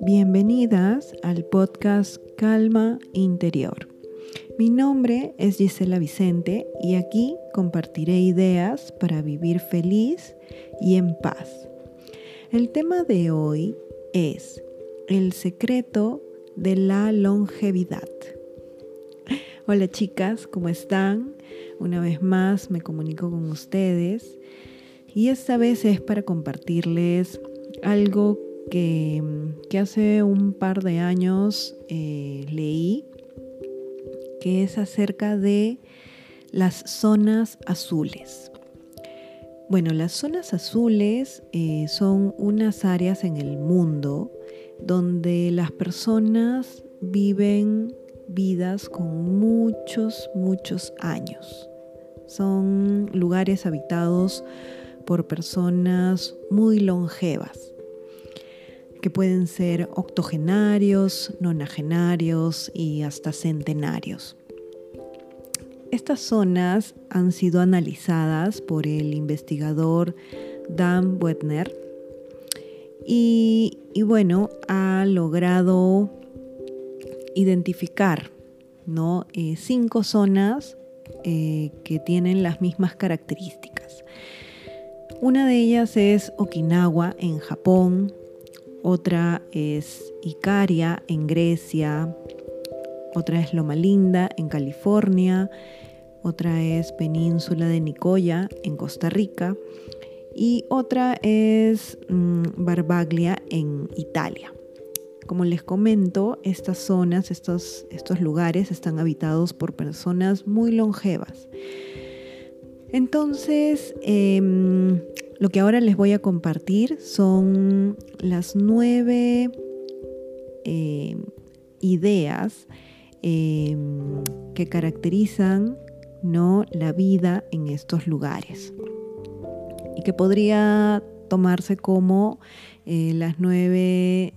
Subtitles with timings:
[0.00, 3.88] Bienvenidas al podcast Calma Interior.
[4.58, 10.34] Mi nombre es Gisela Vicente y aquí compartiré ideas para vivir feliz
[10.80, 11.68] y en paz.
[12.50, 13.76] El tema de hoy
[14.12, 14.62] es
[15.08, 16.22] el secreto
[16.56, 18.08] de la longevidad.
[19.66, 21.36] Hola chicas, ¿cómo están?
[21.78, 24.36] Una vez más me comunico con ustedes
[25.14, 27.40] y esta vez es para compartirles
[27.82, 28.38] algo
[28.70, 29.22] que,
[29.80, 33.04] hace un par de años eh, leí,
[34.40, 35.78] que es acerca de
[36.52, 38.50] las zonas azules.
[39.68, 44.32] Bueno, las zonas azules eh, son unas áreas en el mundo
[44.80, 47.94] donde las personas viven
[48.28, 51.68] vidas con muchos, muchos años.
[52.26, 54.44] Son lugares habitados
[55.06, 57.72] por personas muy longevas
[59.00, 64.36] que pueden ser octogenarios, nonagenarios y hasta centenarios.
[65.90, 70.14] Estas zonas han sido analizadas por el investigador
[70.68, 71.74] Dan Wetner
[73.06, 76.10] y, bueno, ha logrado
[77.34, 78.30] identificar
[78.86, 79.26] ¿no?
[79.32, 80.76] Eh, cinco zonas
[81.24, 84.04] eh, que tienen las mismas características.
[85.22, 88.10] Una de ellas es Okinawa en Japón,
[88.82, 92.16] otra es Icaria en Grecia,
[93.14, 95.50] otra es Loma Linda en California,
[96.22, 99.54] otra es Península de Nicoya en Costa Rica
[100.34, 104.54] y otra es mm, Barbaglia en Italia.
[105.26, 111.46] Como les comento, estas zonas, estos, estos lugares están habitados por personas muy longevas.
[112.92, 115.00] Entonces, em,
[115.38, 119.50] lo que ahora les voy a compartir son las nueve
[120.64, 121.16] eh,
[121.80, 122.66] ideas
[123.22, 123.76] eh,
[124.54, 125.76] que caracterizan
[126.22, 126.64] ¿no?
[126.72, 128.74] la vida en estos lugares
[129.96, 132.40] y que podría tomarse como
[132.86, 134.34] eh, las nueve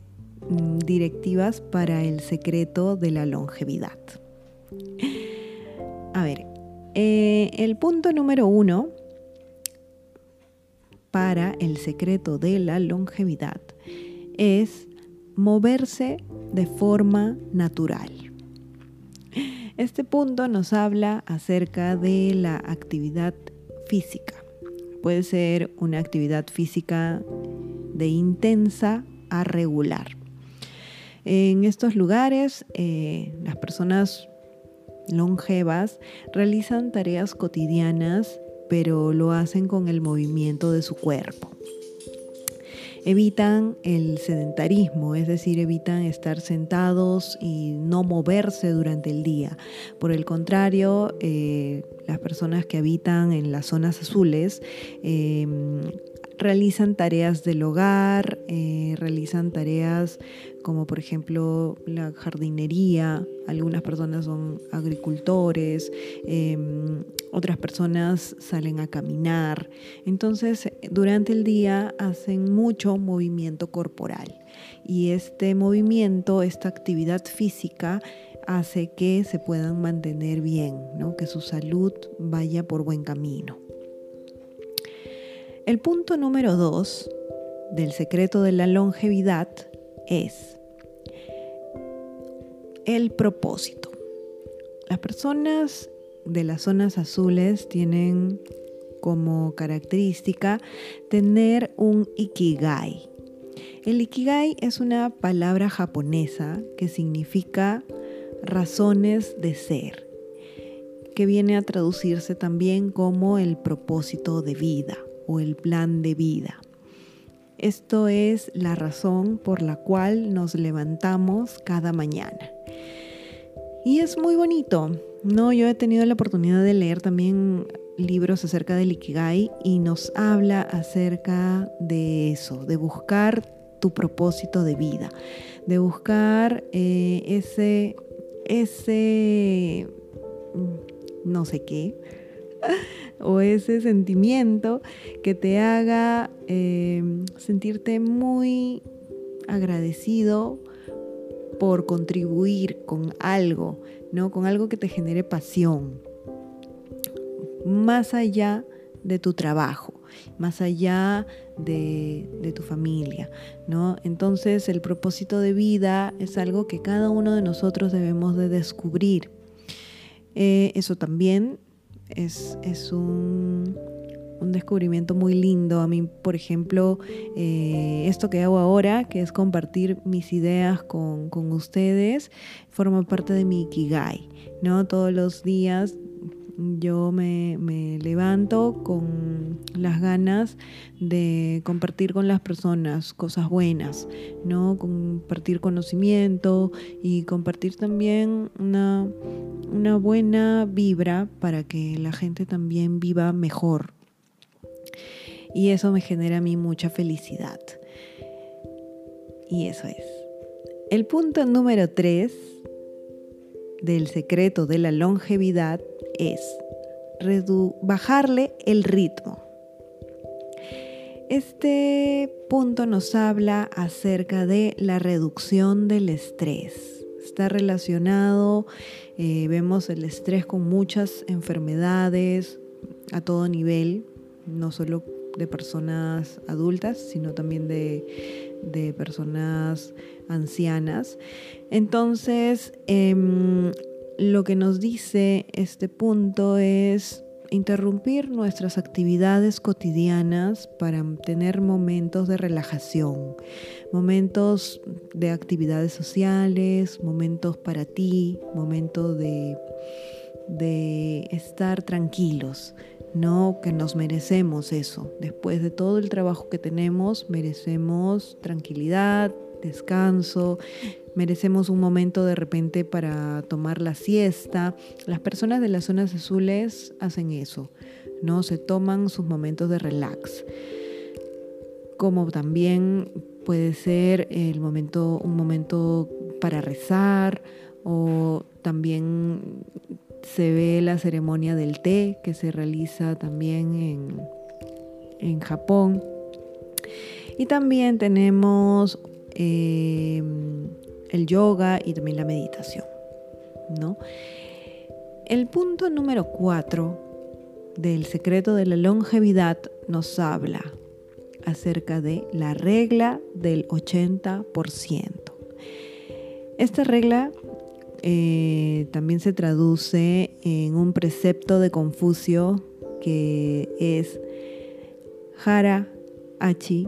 [0.50, 3.98] mm, directivas para el secreto de la longevidad.
[6.96, 8.90] Ver, el punto número uno
[11.12, 13.62] para el secreto de la longevidad
[14.38, 14.88] es
[15.36, 16.18] moverse
[16.52, 18.32] de forma natural.
[19.78, 23.34] Este punto nos habla acerca de la actividad
[23.88, 24.36] física.
[25.02, 27.22] Puede ser una actividad física
[27.94, 30.16] de intensa a regular.
[31.26, 34.28] En estos lugares, eh, las personas
[35.10, 36.00] longevas
[36.34, 38.40] realizan tareas cotidianas
[38.74, 41.52] pero lo hacen con el movimiento de su cuerpo.
[43.06, 49.60] Evitan el sedentarismo, es decir, evitan estar sentados y no moverse durante el día.
[50.00, 54.64] Por el contrario, eh, las personas que habitan en las zonas azules
[55.04, 55.46] eh,
[56.44, 60.20] realizan tareas del hogar, eh, realizan tareas
[60.64, 65.92] como por ejemplo la jardinería, algunas personas son agricultores,
[66.26, 69.70] em, otras personas salen a caminar.
[70.06, 74.40] Entonces, durante el día hacen mucho movimiento corporal
[74.86, 78.02] y este movimiento, esta actividad física,
[78.48, 80.76] hace que se puedan mantener bien,
[81.18, 83.63] que su salud vaya por buen camino.
[85.66, 87.10] El punto número dos
[87.72, 89.48] del secreto de la longevidad
[90.08, 90.60] es
[92.86, 93.90] el propósito.
[94.90, 95.90] Las personas
[96.26, 98.42] de las zonas azules tienen
[99.00, 100.60] como característica
[101.10, 103.10] tener un ikigai.
[103.86, 107.86] El ikigai es una palabra japonesa que significa
[108.42, 110.10] razones de ser,
[111.16, 114.98] que viene a traducirse también como el propósito de vida
[115.28, 116.60] o el plan de vida.
[117.58, 122.52] Esto es la razón por la cual nos levantamos cada mañana.
[123.86, 124.92] Y es muy bonito.
[125.24, 127.68] No, yo he tenido la oportunidad de leer también
[127.98, 133.44] libros acerca del Ikigai y nos habla acerca de eso, de buscar
[133.80, 135.10] tu propósito de vida,
[135.68, 137.96] de buscar eh, ese,
[138.46, 139.88] ese,
[140.54, 141.96] mm, no sé qué,
[143.20, 144.82] o ese sentimiento
[145.24, 148.84] que te haga em, sentirte muy
[149.48, 150.60] agradecido
[151.60, 153.82] por contribuir con algo,
[154.12, 154.32] ¿no?
[154.32, 156.02] Con algo que te genere pasión,
[157.66, 158.66] más allá
[159.04, 159.94] de tu trabajo.
[160.38, 161.26] más allá
[161.58, 163.32] de, tu familia,
[163.68, 163.96] ¿no?
[164.04, 169.32] Entonces el propósito de vida es algo que cada uno de nosotros debemos de descubrir.
[170.36, 171.58] Eh, eso también
[172.16, 173.76] es, es un
[174.44, 175.82] un descubrimiento muy lindo.
[175.82, 177.00] A mí, por ejemplo,
[177.36, 182.32] eh, esto que hago ahora, que es compartir mis ideas con, ustedes,
[182.70, 184.30] forma parte de mi Ikigai,
[184.62, 184.86] ¿no?
[184.86, 185.96] Todos los días
[186.58, 187.58] yo me,
[188.02, 190.58] levanto con las ganas
[191.00, 194.08] de compartir con las personas cosas buenas,
[194.46, 194.78] ¿no?
[194.78, 196.72] Compartir conocimiento
[197.02, 199.08] y compartir también una,
[199.72, 203.94] una buena vibra para que la gente también viva mejor,
[205.54, 207.60] y eso me genera a mí mucha felicidad.
[209.50, 210.06] Y eso es.
[210.90, 212.34] El punto número 3
[213.82, 215.82] del secreto de la longevidad
[216.20, 216.40] es
[217.82, 219.44] bajarle el ritmo.
[221.30, 227.06] Este punto nos habla acerca de la reducción del estrés.
[227.24, 228.68] Está relacionado,
[229.18, 232.60] eh, vemos el estrés con muchas enfermedades
[233.12, 234.06] a todo nivel,
[234.46, 235.04] no solo
[235.38, 239.94] de personas adultas, sino también de, personas
[240.28, 241.18] ancianas.
[241.72, 243.72] Entonces, em,
[244.18, 252.38] lo que nos dice este punto es interrumpir nuestras actividades cotidianas para tener momentos de
[252.38, 253.36] relajación,
[253.92, 254.82] momentos
[255.14, 259.56] de actividades sociales, momentos para ti, momentos de,
[260.48, 262.74] de estar tranquilos,
[263.14, 265.12] no que nos merecemos eso.
[265.22, 269.32] Después de todo el trabajo que tenemos, merecemos tranquilidad,
[269.64, 270.60] descanso,
[271.16, 274.76] merecemos un momento de repente para tomar la siesta.
[275.06, 277.72] Las personas de las zonas azules hacen eso,
[278.22, 278.44] ¿no?
[278.44, 280.46] Se toman sus momentos de relax.
[281.98, 283.12] Como también
[283.46, 287.42] puede ser el momento, un momento para rezar
[287.84, 289.64] o también
[290.24, 293.76] se ve la ceremonia del té que se realiza también
[295.20, 296.04] en, Japón.
[297.38, 299.00] Y también tenemos
[299.36, 300.70] em,
[301.10, 302.86] el yoga y también la meditación.
[303.80, 303.98] ¿no?
[305.26, 309.58] El punto número 4 del secreto de la longevidad
[309.88, 310.74] nos habla
[311.46, 314.46] acerca de la regla del 80%.
[316.58, 317.32] Esta regla
[318.02, 322.64] eh, también se traduce en un precepto de Confucio
[323.02, 324.20] que es
[325.44, 325.88] Hara
[326.40, 326.88] Achi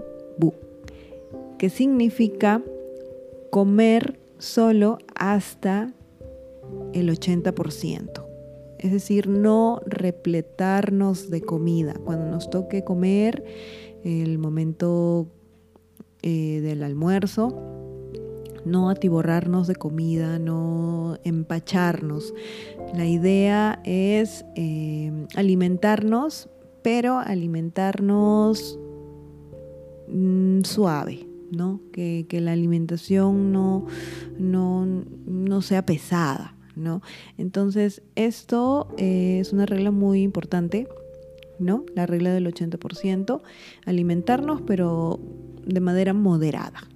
[1.57, 2.61] que significa
[3.51, 5.93] comer solo hasta
[6.93, 8.25] el 80%.
[8.79, 11.95] Es decir, no repletarnos de comida.
[12.03, 13.43] Cuando nos toque comer,
[14.03, 15.27] el momento
[16.21, 17.49] eh, del almuerzo,
[18.65, 22.33] no atiborrarnos de comida, no empacharnos.
[22.95, 26.49] La idea es eh, alimentarnos,
[26.81, 28.79] pero alimentarnos
[30.07, 31.81] mm, suave, ¿no?
[31.91, 33.85] Que, la alimentación no,
[34.37, 37.01] no, sea pesada, ¿no?
[37.37, 40.87] Entonces, esto eh, es una regla muy importante,
[41.59, 41.85] ¿no?
[41.95, 43.41] La regla del 80%,
[43.85, 45.19] alimentarnos, pero
[45.65, 46.87] de manera moderada.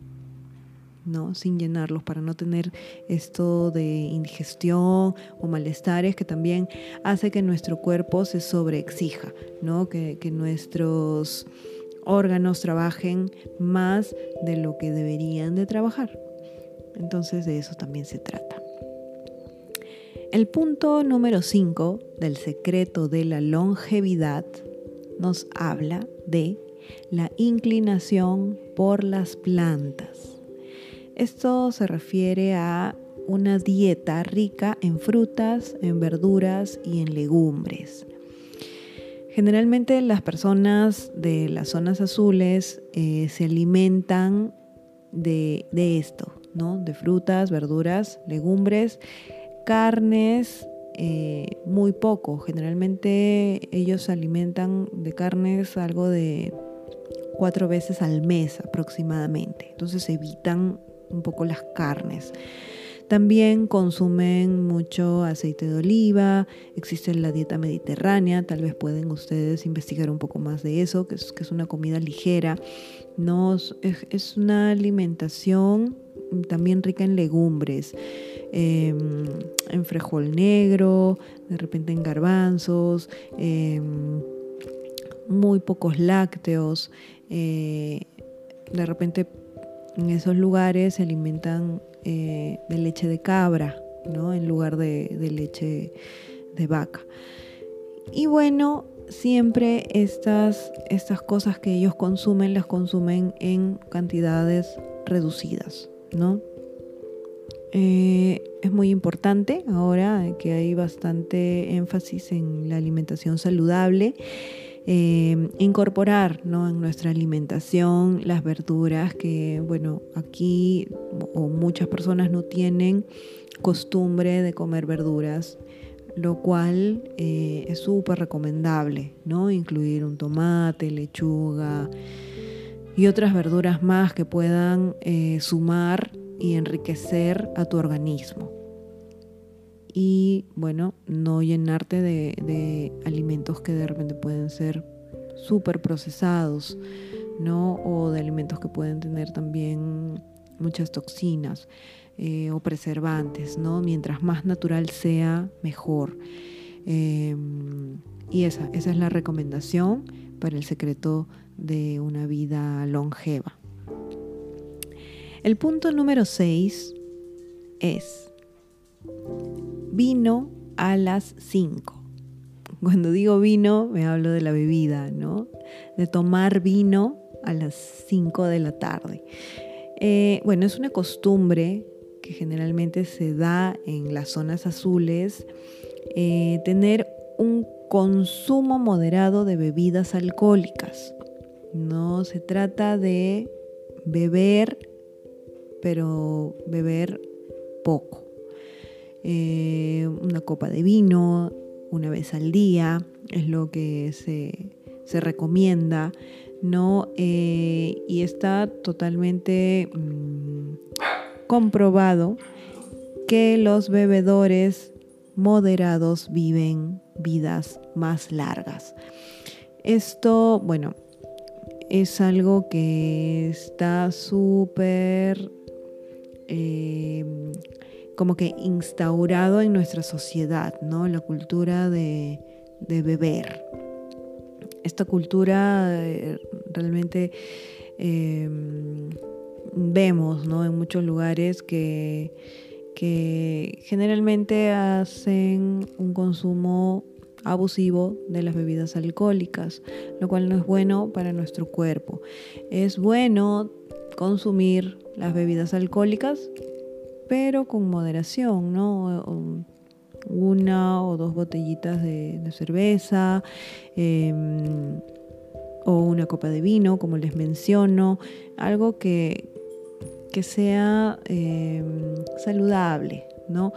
[1.06, 1.34] ¿no?
[1.34, 2.72] Sin llenarlos para no tener
[3.08, 6.68] esto de indigestión o malestares que también
[7.04, 9.90] hace que nuestro cuerpo se sobreexija, ¿no?
[9.90, 11.48] Que nuestros
[12.10, 16.20] órganos trabajen más de lo que deberían de trabajar.
[16.96, 18.62] Entonces de eso también se trata.
[20.32, 24.46] El punto número 5 del secreto de la longevidad
[25.20, 26.58] nos habla de
[27.10, 30.40] la inclinación por las plantas.
[31.16, 32.96] Esto se refiere a
[33.28, 38.06] una dieta rica en frutas, en verduras y en legumbres.
[39.40, 44.54] Generalmente las personas de las zonas azules eh, se alimentan
[45.14, 46.78] de, esto, ¿no?
[46.78, 49.00] De frutas, verduras, legumbres,
[49.66, 52.40] carnes, eh, muy poco.
[52.40, 56.54] Generalmente ellos se alimentan de carnes algo de
[57.38, 59.70] cuatro veces al mes aproximadamente.
[59.72, 62.34] Entonces evitan un poco las carnes.
[63.10, 70.12] También consumen mucho aceite de oliva, existe la dieta mediterránea, tal vez pueden ustedes investigar
[70.12, 72.56] un poco más de eso, que es, una comida ligera.
[73.18, 75.98] No, es, una alimentación
[76.48, 77.96] también rica en legumbres,
[78.52, 79.26] em,
[79.72, 81.18] en frijol negro,
[81.50, 83.10] de repente en garbanzos.
[83.40, 84.22] Em,
[85.28, 86.92] muy pocos lácteos.
[87.32, 88.02] Eh,
[88.72, 89.26] de repente
[89.98, 94.34] en esos lugares se alimentan eh, de leche de cabra, ¿no?
[94.34, 95.94] En lugar de, leche
[96.56, 97.06] de vaca.
[98.12, 106.42] Y bueno, siempre estas, estas cosas que ellos consumen las consumen en cantidades reducidas, ¿no?
[107.72, 114.16] Eh, es muy importante ahora que hay bastante énfasis en la alimentación saludable.
[114.86, 116.68] Eh, incorporar ¿no?
[116.68, 120.88] en nuestra alimentación las verduras que, bueno, aquí
[121.36, 123.06] muchas personas no tienen
[123.62, 125.60] costumbre de comer verduras
[126.16, 129.52] lo cual eh, es súper recomendable, ¿no?
[129.52, 131.90] Incluir un tomate, lechuga
[132.98, 138.59] y otras verduras más que puedan eh, sumar y enriquecer a tu organismo.
[139.94, 144.84] Y bueno, no llenarte de, alimentos que de repente pueden ser
[145.48, 146.78] súper procesados,
[147.40, 147.76] ¿no?
[147.84, 150.22] O de alimentos que pueden tener también
[150.60, 151.68] muchas toxinas.
[152.22, 153.80] Eh, o preservantes, ¿no?
[153.80, 156.18] Mientras más natural sea, mejor.
[156.86, 160.04] Em, y esa, esa es la recomendación
[160.38, 163.58] para el secreto de una vida longeva.
[165.44, 166.94] El punto número 6
[167.80, 168.34] es
[170.00, 171.94] vino a las 5.
[172.82, 175.50] Cuando digo vino, me hablo de la bebida, ¿no?
[175.98, 177.76] De tomar vino a las
[178.08, 179.26] 5 de la tarde.
[180.00, 181.86] Eh, bueno, es una costumbre
[182.24, 185.46] que generalmente se da en las zonas azules,
[186.16, 187.06] eh, tener
[187.38, 191.14] un consumo moderado de bebidas alcohólicas.
[191.74, 193.52] No se trata de
[194.06, 194.78] beber,
[195.82, 197.20] pero beber
[197.84, 198.29] poco.
[199.24, 201.52] Eh, una copa de vino
[201.92, 206.12] una vez al día es lo que se, recomienda,
[206.62, 207.10] ¿no?
[207.18, 210.76] Eh, y está totalmente mm,
[211.48, 212.38] comprobado
[213.28, 214.94] que los bebedores
[215.36, 218.94] moderados viven vidas más largas.
[219.84, 220.94] Esto, bueno,
[221.90, 225.52] es algo que está súper
[226.48, 227.26] eh,
[228.20, 231.08] como que instaurado en nuestra sociedad, ¿no?
[231.08, 232.42] La cultura de,
[232.86, 233.64] beber.
[234.84, 236.38] Esta cultura eh,
[236.74, 237.32] realmente
[237.98, 238.50] eh,
[239.74, 240.66] vemos ¿no?
[240.66, 242.34] en muchos lugares que,
[242.94, 247.06] que generalmente hacen un consumo
[247.46, 249.82] abusivo de las bebidas alcohólicas,
[250.20, 252.22] lo cual no es bueno para nuestro cuerpo.
[252.70, 253.72] Es bueno
[254.18, 256.50] consumir las bebidas alcohólicas,
[257.30, 259.56] pero con moderación, ¿no?
[260.28, 263.44] Una o dos botellitas de, cerveza.
[263.96, 265.00] Em,
[265.86, 268.20] o una copa de vino, como les menciono,
[268.58, 269.50] algo que,
[270.32, 271.84] que sea eh,
[272.38, 273.74] saludable, ¿no?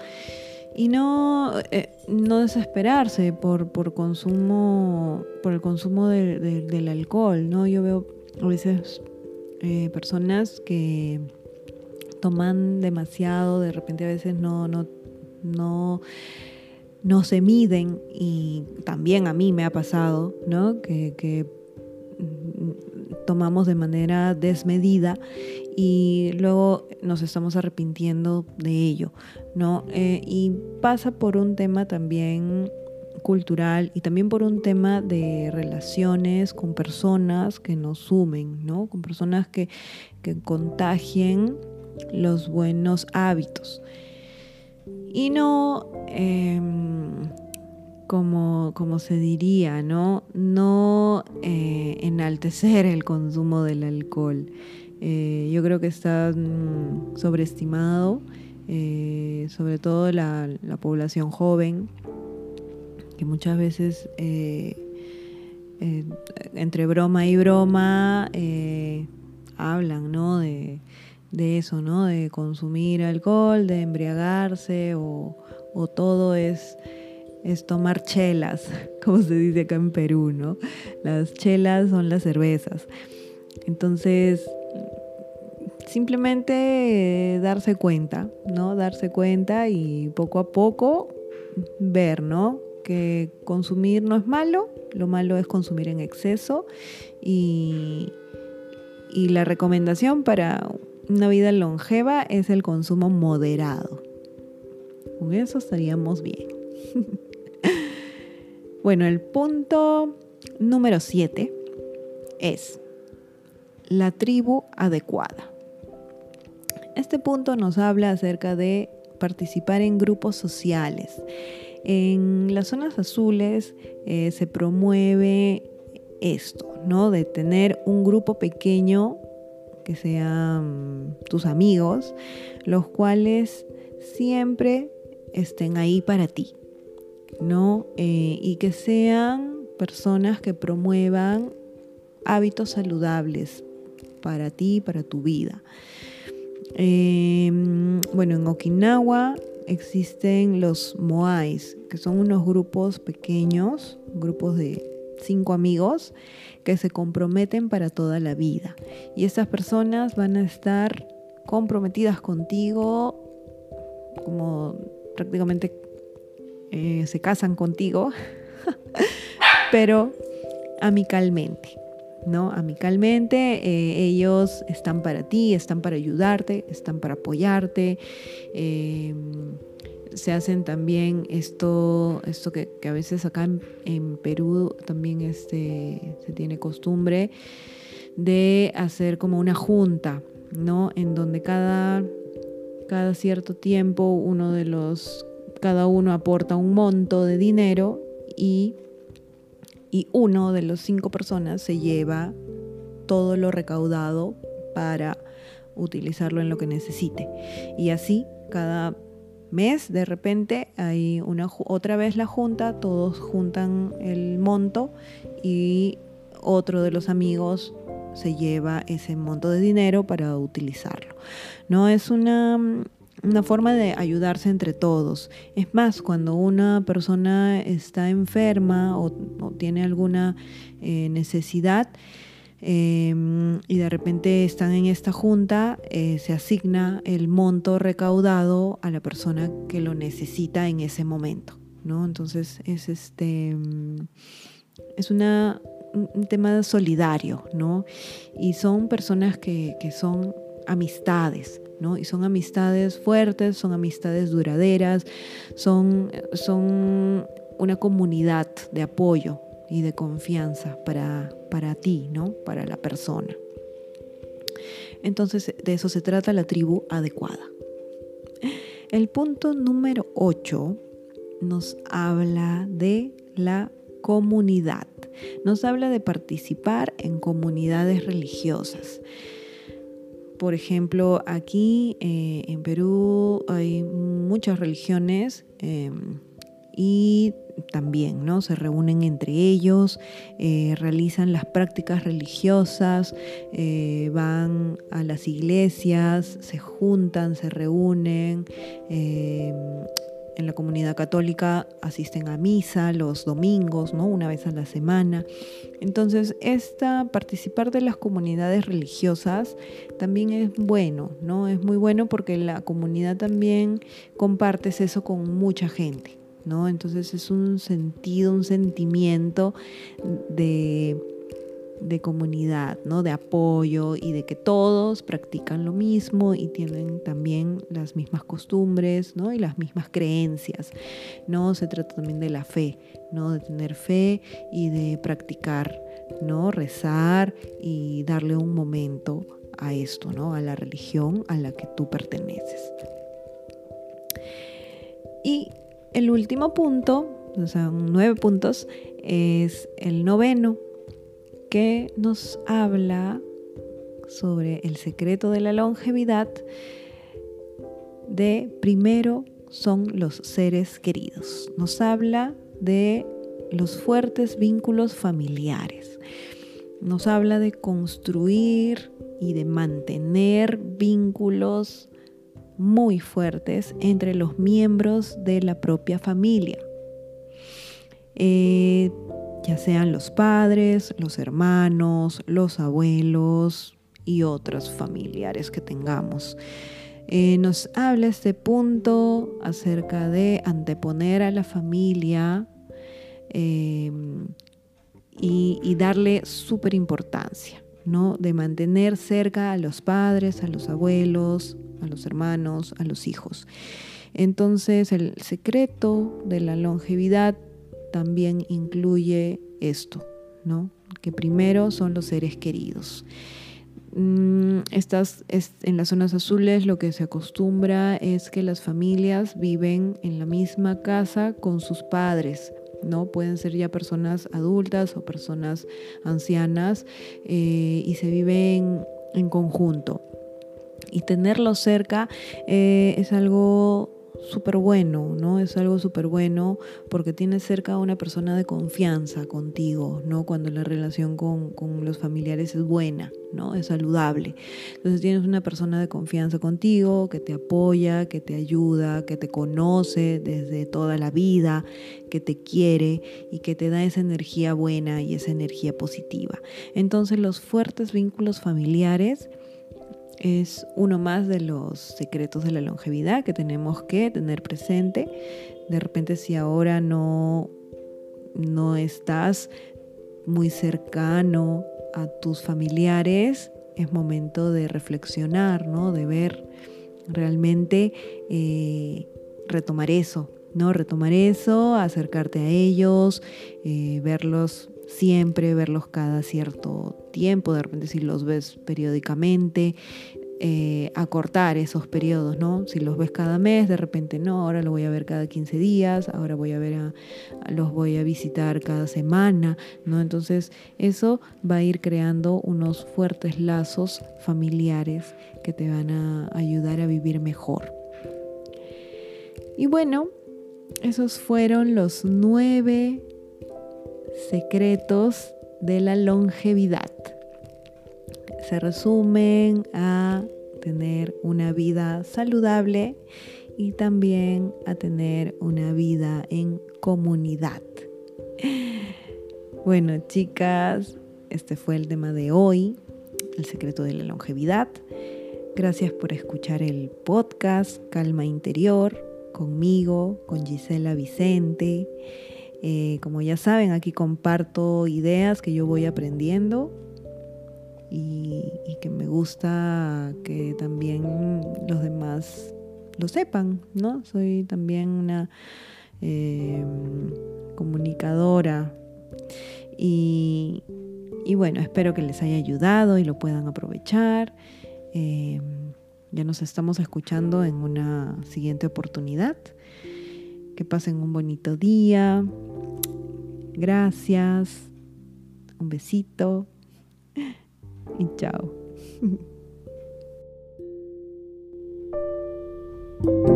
[0.74, 7.66] Y no, eh, no desesperarse por, por, consumo, por el consumo del alcohol, ¿no?
[7.66, 8.06] Yo veo
[8.40, 9.00] a veces
[9.60, 11.20] eh, personas que
[12.22, 14.86] toman demasiado, de repente a veces no, no,
[15.42, 16.00] no,
[17.02, 20.80] no se miden y también a mí me ha pasado, ¿no?
[20.80, 21.46] Que,
[23.26, 25.16] tomamos de manera desmedida
[25.76, 29.12] y luego nos estamos arrepintiendo de ello,
[29.54, 29.84] ¿no?
[29.88, 32.70] Eh, y pasa por un tema también
[33.22, 38.86] cultural y también por un tema de relaciones con personas que nos sumen, ¿no?
[38.86, 39.68] Con personas que,
[40.22, 41.56] que contagien
[42.12, 43.82] los buenos hábitos.
[45.14, 47.28] Y no em,
[48.12, 50.24] como, como se diría, ¿no?
[50.34, 54.50] No eh, enaltecer el consumo del alcohol.
[55.00, 58.20] Eh, yo creo que está mm, sobreestimado,
[58.68, 60.46] eh, sobre todo la,
[60.78, 61.88] población joven,
[63.16, 64.10] que muchas veces
[66.54, 68.30] entre broma y broma
[69.56, 70.38] hablan, ¿no?
[70.38, 70.80] De,
[71.38, 72.06] eso, ¿no?
[72.06, 75.36] De consumir alcohol, de embriagarse o,
[75.74, 76.76] o todo es
[77.42, 78.68] es tomar chelas,
[79.04, 80.56] como se dice acá en Perú, ¿no?
[81.02, 82.86] Las chelas son las cervezas.
[83.66, 84.48] Entonces,
[85.86, 88.76] simplemente darse cuenta, ¿no?
[88.76, 91.08] Darse cuenta y poco a poco
[91.78, 92.60] ver, ¿no?
[92.84, 96.66] Que consumir no es malo, lo malo es consumir en exceso
[97.20, 98.12] y,
[99.12, 100.68] y la recomendación para
[101.08, 104.02] una vida longeva es el consumo moderado.
[105.18, 106.48] Con eso estaríamos bien.
[108.82, 110.16] Bueno, el punto
[110.58, 111.52] número 7
[112.40, 112.80] es
[113.86, 115.52] la tribu adecuada.
[116.96, 118.90] Este punto nos habla acerca de
[119.20, 121.22] participar en grupos sociales.
[121.84, 125.62] En las zonas azules eh, se promueve
[126.20, 127.12] esto, ¿no?
[127.12, 129.18] De tener un grupo pequeño
[129.82, 132.14] que sean tus amigos,
[132.64, 133.66] los cuales
[134.00, 134.90] siempre
[135.32, 136.54] estén ahí para ti,
[137.40, 137.86] ¿no?
[137.96, 141.52] Eh, y que sean personas que promuevan
[142.24, 143.64] hábitos saludables
[144.20, 145.62] para ti, para tu vida.
[146.74, 149.34] Em, bueno, en Okinawa
[149.66, 154.91] existen los moais, que son unos grupos pequeños, grupos de
[155.22, 156.14] cinco amigos
[156.64, 158.76] que se comprometen para toda la vida.
[159.16, 161.06] Y estas personas van a estar
[161.46, 163.18] comprometidas contigo,
[164.24, 164.76] como
[165.16, 165.72] prácticamente
[166.70, 168.10] eh, se casan contigo,
[169.72, 170.12] pero
[170.80, 171.76] amicalmente.
[172.26, 172.52] ¿no?
[172.52, 177.98] Amicalmente, eh, ellos están para ti, están para ayudarte, están para apoyarte.
[178.54, 179.56] Em,
[180.14, 183.48] se hacen también esto, esto que, a veces acá
[183.84, 187.30] en, Perú también este, se tiene costumbre
[188.16, 190.90] de hacer como una junta, ¿no?
[190.96, 192.04] En donde cada,
[192.88, 195.26] cada cierto tiempo uno de los,
[195.60, 198.00] cada uno aporta un monto de dinero
[198.36, 198.74] y
[199.92, 202.32] y uno de los cinco personas se lleva
[203.06, 204.34] todo lo recaudado
[204.74, 205.18] para
[205.76, 207.28] utilizarlo en lo que necesite.
[207.78, 208.96] Y así cada
[209.52, 214.92] mes de repente hay una otra vez la junta, todos juntan el monto
[215.42, 215.98] y
[216.40, 217.74] otro de los amigos
[218.14, 221.14] se lleva ese monto de dinero para utilizarlo.
[221.68, 222.58] No es una
[223.22, 225.30] una forma de ayudarse entre todos.
[225.54, 229.10] Es más, cuando una persona está enferma o,
[229.58, 230.36] tiene alguna
[230.80, 231.88] eh, necesidad
[232.62, 238.90] em, y de repente están en esta junta, eh, se asigna el monto recaudado a
[238.90, 241.58] la persona que lo necesita en ese momento.
[241.84, 242.04] ¿no?
[242.04, 243.56] Entonces es este
[244.96, 245.60] es una,
[245.92, 247.84] un tema solidario, ¿no?
[248.38, 250.34] Y son personas que, que son
[250.66, 251.60] amistades,
[251.98, 255.04] y son amistades fuertes, son amistades duraderas,
[255.56, 257.26] son, son
[257.58, 262.32] una comunidad de apoyo y de confianza para, para ti, ¿no?
[262.46, 263.36] Para la persona.
[265.02, 267.44] Entonces, de eso se trata la tribu adecuada.
[268.90, 270.78] El punto número 8
[271.42, 274.86] nos habla de la comunidad.
[275.44, 279.02] Nos habla de participar en comunidades religiosas.
[280.38, 286.18] Por ejemplo, aquí eh, en Perú hay muchas religiones em,
[286.74, 287.34] y
[287.70, 288.40] también ¿no?
[288.42, 290.00] se reúnen entre ellos,
[290.38, 293.14] eh, realizan las prácticas religiosas,
[293.52, 298.46] eh, van a las iglesias, se juntan, se reúnen,
[298.88, 299.54] em,
[300.36, 304.06] en la comunidad católica asisten a misa los domingos, ¿no?
[304.06, 305.24] Una vez a la semana.
[305.80, 309.56] Entonces, esta participar de las comunidades religiosas
[309.98, 311.48] también es bueno, ¿no?
[311.48, 313.80] Es muy bueno porque la comunidad también
[314.16, 316.68] compartes eso con mucha gente, ¿no?
[316.68, 319.54] Entonces es un sentido, un sentimiento
[320.28, 320.96] de
[321.88, 323.02] de comunidad, ¿no?
[323.02, 329.16] de apoyo y de que todos practican lo mismo y tienen también las mismas costumbres
[329.16, 329.32] ¿no?
[329.32, 330.70] y las mismas creencias.
[331.26, 331.54] ¿no?
[331.54, 332.78] Se trata también de la fe,
[333.10, 333.32] ¿no?
[333.32, 334.20] de tener fe
[334.52, 335.80] y de practicar,
[336.20, 336.50] ¿no?
[336.50, 339.26] rezar y darle un momento
[339.58, 340.34] a esto, ¿no?
[340.34, 342.72] a la religión a la que tú perteneces.
[345.24, 345.50] Y
[345.94, 348.68] el último punto, o sea, nueve puntos,
[349.02, 350.58] es el noveno,
[351.50, 353.20] que nos habla
[354.08, 356.28] sobre el secreto de la longevidad
[358.08, 361.50] de primero son los seres queridos.
[361.56, 363.06] Nos habla de
[363.50, 365.98] los fuertes vínculos familiares.
[366.80, 371.88] Nos habla de construir y de mantener vínculos
[372.62, 376.58] muy fuertes entre los miembros de la propia familia.
[378.14, 378.90] Eh,
[379.44, 386.36] ya sean los padres, los hermanos, los abuelos y otros familiares que tengamos.
[387.08, 392.46] Eh, nos habla este punto acerca de anteponer a la familia
[393.28, 394.28] em,
[395.20, 398.16] y, darle súper importancia, ¿no?
[398.18, 403.46] De mantener cerca a los padres, a los abuelos, a los hermanos, a los hijos.
[404.14, 407.36] Entonces el secreto de la longevidad
[407.92, 410.04] también incluye esto,
[410.44, 410.70] ¿no?
[411.00, 413.04] Que primero son los seres queridos.
[413.94, 419.98] Mm, estas, en las zonas azules lo que se acostumbra es que las familias viven
[420.02, 423.06] en la misma casa con sus padres, ¿no?
[423.06, 425.66] Pueden ser ya personas adultas o personas
[426.04, 426.86] ancianas
[427.24, 428.80] eh, y se viven
[429.14, 430.00] en conjunto.
[430.92, 432.08] Y tenerlos cerca
[432.46, 435.40] eh, es algo súper bueno, ¿no?
[435.40, 440.24] Es algo súper bueno porque tienes cerca a una persona de confianza contigo, ¿no?
[440.24, 443.54] Cuando la relación con, con, los familiares es buena, ¿no?
[443.54, 444.34] Es saludable.
[444.76, 449.28] Entonces tienes una persona de confianza contigo que te apoya, que te ayuda, que te
[449.28, 451.64] conoce desde toda la vida,
[452.10, 456.40] que te quiere y que te da esa energía buena y esa energía positiva.
[456.74, 459.28] Entonces los fuertes vínculos familiares
[460.18, 465.08] es uno más de los secretos de la longevidad que tenemos que tener presente.
[465.68, 467.50] De repente si ahora no,
[468.34, 469.50] no estás
[470.26, 475.92] muy cercano a tus familiares, es momento de reflexionar, ¿no?
[475.92, 476.46] de ver
[477.08, 477.92] realmente
[478.30, 479.08] eh,
[479.48, 480.72] retomar eso, ¿no?
[480.72, 483.22] Retomar eso, acercarte a ellos,
[483.64, 489.74] eh, verlos siempre, verlos cada cierto tiempo, de repente si los ves periódicamente,
[490.44, 492.66] eh, acortar esos periodos, ¿no?
[492.66, 495.56] Si los ves cada mes, de repente no, ahora lo voy a ver cada 15
[495.56, 496.94] días, ahora voy a ver a,
[497.48, 500.00] los voy a visitar cada semana, ¿no?
[500.00, 506.80] Entonces eso va a ir creando unos fuertes lazos familiares que te van a ayudar
[506.80, 507.72] a vivir mejor.
[509.56, 510.08] Y bueno,
[510.82, 513.00] esos fueron los nueve
[514.30, 516.90] secretos de la longevidad.
[518.48, 520.24] Se resumen a
[520.60, 522.96] tener una vida saludable
[523.56, 527.62] y también a tener una vida en comunidad.
[529.64, 530.98] Bueno, chicas,
[531.30, 532.76] este fue el tema de hoy,
[533.38, 534.68] el secreto de la longevidad.
[535.54, 538.98] Gracias por escuchar el podcast Calma Interior
[539.32, 541.88] conmigo, con Gisela Vicente.
[542.62, 546.70] Eh, como ya saben, aquí comparto ideas que yo voy aprendiendo
[547.90, 548.44] y,
[548.80, 551.02] que me gusta que también
[551.68, 552.52] los demás
[552.98, 554.04] lo sepan, ¿no?
[554.04, 555.30] Soy también una
[556.00, 556.64] eh,
[557.54, 558.74] comunicadora
[559.78, 560.62] y,
[561.36, 564.34] bueno, espero que les haya ayudado y lo puedan aprovechar.
[564.94, 565.40] Eh,
[566.12, 569.36] ya nos estamos escuchando en una siguiente oportunidad.
[570.56, 572.24] Que pasen un bonito día.
[573.54, 574.70] Gracias.
[575.58, 576.46] Un besito.
[577.98, 578.52] Y chao.